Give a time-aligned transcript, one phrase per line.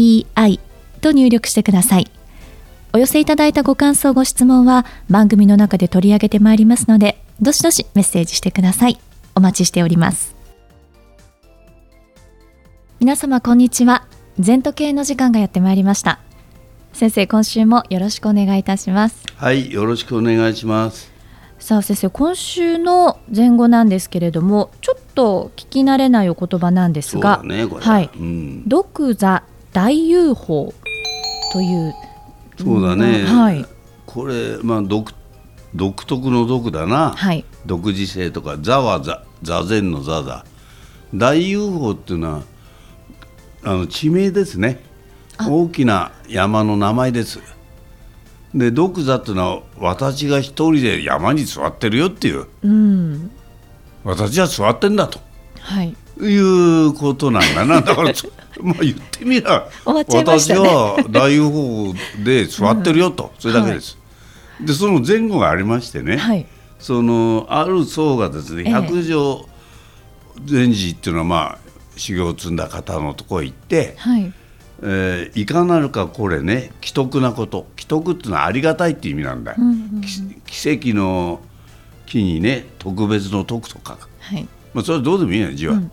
[0.00, 0.60] ZENTOKEIEI
[1.00, 2.10] と入力してください。
[2.92, 8.98] お寄せいただいたご感想、ご質問は番組の中で取り上げてまいりますので、どしどしメッセージしてください。
[9.34, 10.34] お待ちしております。
[12.98, 14.06] 皆様こんにちは。
[14.38, 16.18] 全時計の時間がやってまいりました。
[16.92, 19.24] 先生、今週もよろしくお願いいたします。
[19.36, 21.10] はい、よろしくお願いします。
[21.60, 30.72] さあ先生今週の前後なんですけれどもちょっと聞き慣れないお言葉なんですが、ね、はい、うん、独座大遊法
[31.52, 31.94] という
[32.58, 33.64] そうだね、はい、
[34.06, 35.12] これまあ独
[35.74, 40.44] 独特の独だな、はい、独自性とか座は座座禅の座だ。
[41.14, 42.42] 大遊法っていうのは
[43.64, 44.80] あの地名ですね。
[45.48, 47.40] 大きな山の名前です。
[48.54, 53.30] で独座っていうのは私が一人で山に座ってるよっていう、うん、
[54.02, 55.20] 私は座ってんだと、
[55.60, 56.36] はい、い
[56.86, 57.80] うことなんだな。
[57.80, 58.12] だから
[58.64, 61.94] まあ言ってみりゃ、ね、私は大雄法
[62.24, 63.98] で座ってるよと、うん、それだけです。
[64.58, 66.46] はい、でその前後がありましてね、はい、
[66.78, 69.48] そのある僧がですね百条
[70.44, 74.32] 禅師っていうのはまあ修行を積んだ方のところへ行って、はい。
[74.82, 77.66] えー、いかなるかこれね奇特なこと。
[77.76, 80.00] 奇特っていうのはありがたいっていう意味なんだ、うんうん、
[80.46, 81.40] 奇跡の
[82.06, 84.48] 木にね特別の徳とか、はい。
[84.72, 85.92] まあ、それはどうでもいいや字は、うん、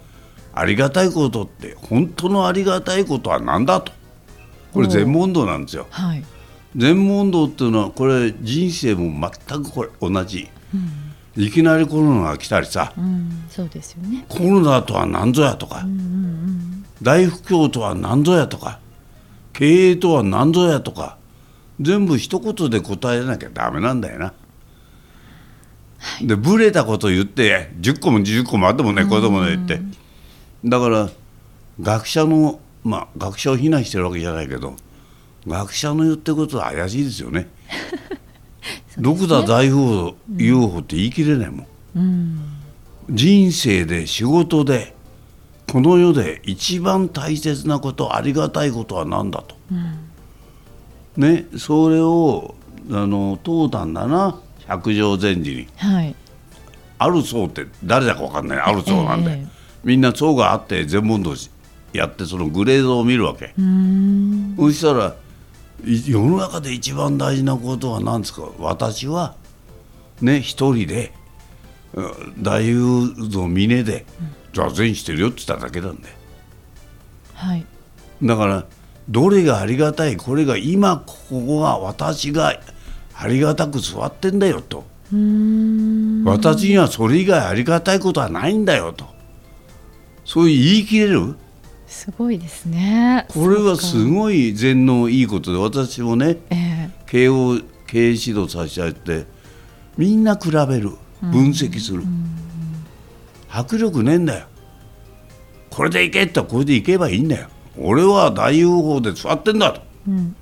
[0.59, 3.91] ありがたいことって本当のありがたいことは何だと。
[4.73, 6.23] これ全問答なんですよ、はい、
[6.75, 10.49] 全問答っていうのはこれ人生も全くこれ同じ、
[11.35, 14.25] うん、いきなりコロナが来たりさ、うん、そうですよね。
[14.29, 16.85] コロナとは何ぞやとか、うんうんうん。
[17.01, 18.79] 大不況とは何ぞやとか
[19.53, 21.17] 経営とは何ぞやとか
[21.79, 24.25] 全部一言で答えなきゃダメなんだよな。
[25.99, 29.81] はい、でブレたこと言って10個も20個もあってもね子供で言って
[30.65, 31.09] だから
[31.81, 34.75] 学者のまあ学者を非難してるわけじゃないけど
[35.45, 37.47] 学者の言ってることは怪しいですよね。
[38.97, 41.67] どこだ財宝 UFO って言い切れないもん。
[41.95, 42.39] うん、
[43.09, 44.95] 人生で仕事で
[45.71, 49.75] この世で一番大切なことありがたいことは何だと、う
[51.19, 52.55] ん、ねそれを
[52.89, 56.15] あの問うたんだな百条禅師に、はい、
[56.97, 58.59] ある僧って誰だか分かんない。
[58.59, 59.47] ある僧なんで、えー、
[59.83, 61.35] みんな僧があって全問答
[61.93, 63.53] やってそのグレードを見るわけ。
[64.57, 65.15] そしたら
[65.85, 68.49] 世の中で一番大事なことは何ですか？
[68.59, 69.35] 私は
[70.21, 71.13] ね一人で
[72.41, 74.37] 大雄の峰で、うん。
[74.53, 76.09] 座禅してるよって言っただけなんで、
[77.35, 77.65] はい、
[78.23, 78.65] だから
[79.07, 82.59] どれがありがたいこれが今ここが私が
[83.13, 84.83] ありがたく座ってんだよと。
[86.25, 89.05] 私にはそれ以外ありがたいことはないんだよと
[90.27, 91.35] そういう言い切れる？
[91.87, 93.25] すごいですね。
[93.29, 99.25] これはすごい禅のいいことで私もね、えー、経営経営指導させてあげて
[99.97, 102.01] みんな比べる分析する。
[102.01, 102.33] うん
[103.49, 104.47] 迫力ねえんだよ。
[105.69, 107.47] これでいけってこれでいけばいいんだよ。
[107.79, 110.35] 俺は大雄法で座ってんだと、うん、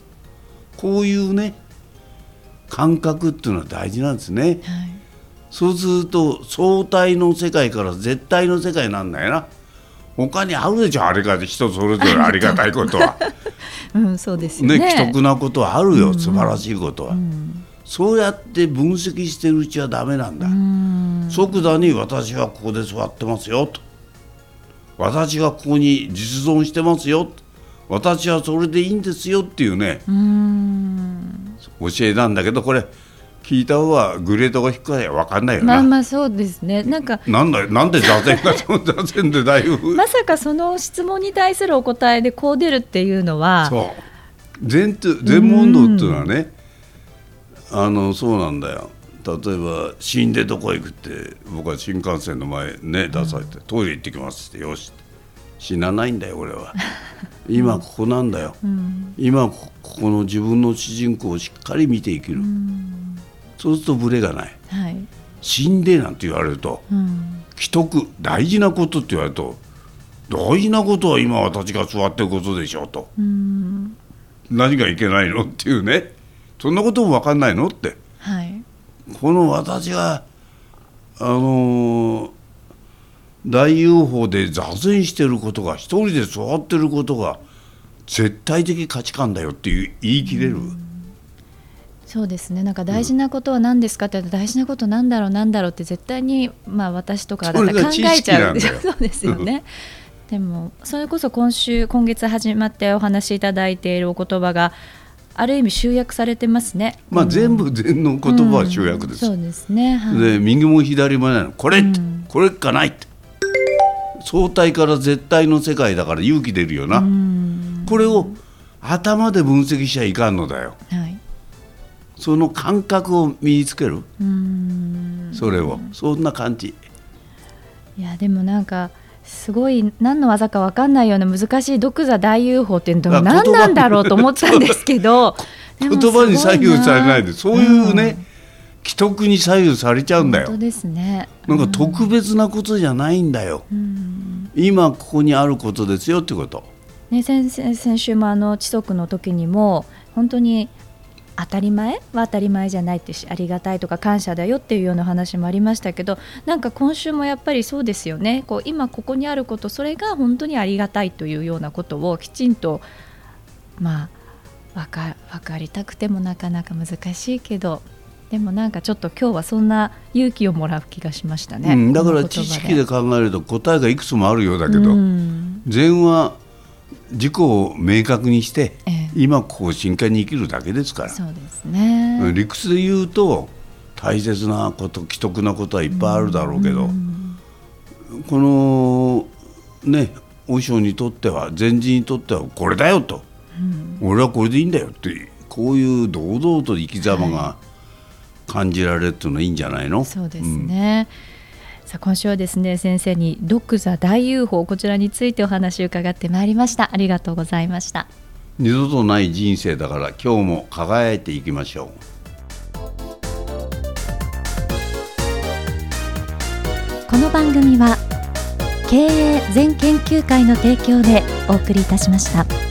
[0.77, 1.53] こういうね
[2.67, 4.59] 感覚っていうのは大事なんですね、はい、
[5.51, 9.47] そうすると相対の世界から絶対の世界なんだよな
[10.15, 13.17] 他にあるでしょあれが人それぞれありがたいことは。
[13.93, 14.77] うんそうですね。
[14.77, 20.47] ね奇特なことはあるよ、うん、素晴らしいことは、うん、そうやって分析してるうちはダメなんだ、
[21.29, 23.81] 即座に私はここで座ってますよと。
[24.97, 27.29] 私がここに実存してますよ
[27.89, 30.01] 私はそれでいいんですよっていうね。
[31.79, 32.85] 教えなんだけどこれ
[33.45, 36.81] 聞いた方はグレードが低いか分かんないよなまあまあそうですね。
[36.83, 43.93] なんかなんだなんで座禅が座禅でだいぶ まさかその質問に対するお答えでこう出るっていうのはそ
[44.61, 44.67] う。
[44.67, 46.51] 禅禅問答っていうのはね
[47.71, 48.89] あのそうなんだよ。
[49.25, 54.91] 例えば死んでどこ行くって僕は新幹線の前ね出されて、トイレ行ってきますってよし
[55.57, 56.73] 死なないんだよ俺は。
[57.49, 63.04] 今ここなんだよ、うん、今ここの自分の主人公をしっかり見て生きる、うん、
[63.65, 65.07] そうするとブレがない、はい、
[65.41, 69.55] 死んでなんて言われると、うん、既得大事なことって言われると
[70.29, 73.09] 大事なことは今私が座ってることでしょと。
[73.17, 73.95] うん。
[74.49, 76.13] 何がいけないのっていうね。
[76.59, 77.95] そんなことも分かんないのって。
[78.17, 78.63] はい。
[79.19, 80.23] この私が
[81.19, 82.29] あのー
[83.47, 87.37] 大 UFO で座禅してることが一人で座ってることが
[88.07, 90.57] 絶対的価値観だよっていう言い切れる、
[92.05, 92.63] そうですね。
[92.63, 98.59] なんか大事なことは何ですかって大事なことなんだろうなんだろうって絶対にまあ私とかだったら考えちゃう。
[98.59, 99.63] そうです よね。
[100.29, 104.71] でもそれこそ今週今月始まってお話しいただいているお言葉が
[105.33, 106.97] ある意味集約されてますね。
[107.09, 109.35] まあうん全部禅の言葉は集約です、うん。
[109.35, 109.97] そうですね。
[109.97, 110.19] はい。
[110.19, 111.51] で右も左もないの。
[111.51, 112.25] これって、うん。
[112.27, 113.07] これっかないって。
[114.23, 117.83] 相対から絶対の世界だから勇気出るよな、うん。
[117.87, 118.27] これを
[118.81, 120.75] 頭で分析しちゃいかんのだよ。
[120.89, 121.14] はい。
[122.17, 124.03] その感覚を身につける。
[124.19, 125.31] うん。
[125.33, 125.79] それを。
[125.91, 126.73] そんな感じ。
[127.97, 128.89] いやでもなんか
[129.23, 135.35] すごい何の技か分かんないような難しい独座大 UFO っていうのあも何なんだろうと思ったんですけど
[135.79, 138.17] 言葉に左右されないですそうごいうね、
[138.83, 140.47] 既得に左右されちゃうんだよ。
[140.47, 141.27] 本当ですね。
[141.47, 144.51] なんか特別なことじゃないんだよ、うん。
[144.55, 146.63] 今ここにあることですよってこと。
[147.09, 150.69] ね、先先先週もあの知足の時にも本当に
[151.37, 151.95] 当たり前？
[152.13, 158.43] は当たり前じゃないってしありがたいとか感謝だよっていうような話もありましたけどなんか今週もやっぱりそうですよね。
[158.47, 162.79] こう今ここにあることそれが本当にありがたいというようなことをきちんと
[163.79, 164.09] ま
[164.75, 167.81] あ分か分かりたくてもなかなか難しいけど
[168.31, 171.73] でもなんかちょっと今日はそんな勇気をもらう気がしましたね。
[171.73, 175.61] うん、だから知識で考えると答えがいくつもあるようだけど、うん。
[175.67, 176.35] 禅は
[177.11, 181.09] 自己を明確にして、ええ今ここを真剣に生きるだけですから。
[181.09, 182.31] そうですね。
[182.33, 183.49] 理屈で言うと
[183.95, 186.89] 大切なこと既得なことはいっぱいあるだろうけど、
[188.29, 189.27] この
[189.83, 190.13] ね
[190.47, 193.23] 和尚にとっては禅師にとってはこれだよと、
[194.01, 197.55] 俺はこれでいいんだよってこういう堂々と生き様が
[198.47, 200.03] 感じられるっていうのはいいんじゃないの？
[200.03, 201.07] そうですね。
[201.85, 206.89] さあ今週はですね先生にドッグザ大 UFO こちらについてお話を伺ってまいりました。
[206.91, 208.07] ありがとうございました
[208.57, 211.89] 二度とない人生だから今日も輝いていきましょう
[217.09, 217.97] この番組は
[218.89, 222.64] 経営全研究会の提供でお送りいたしました。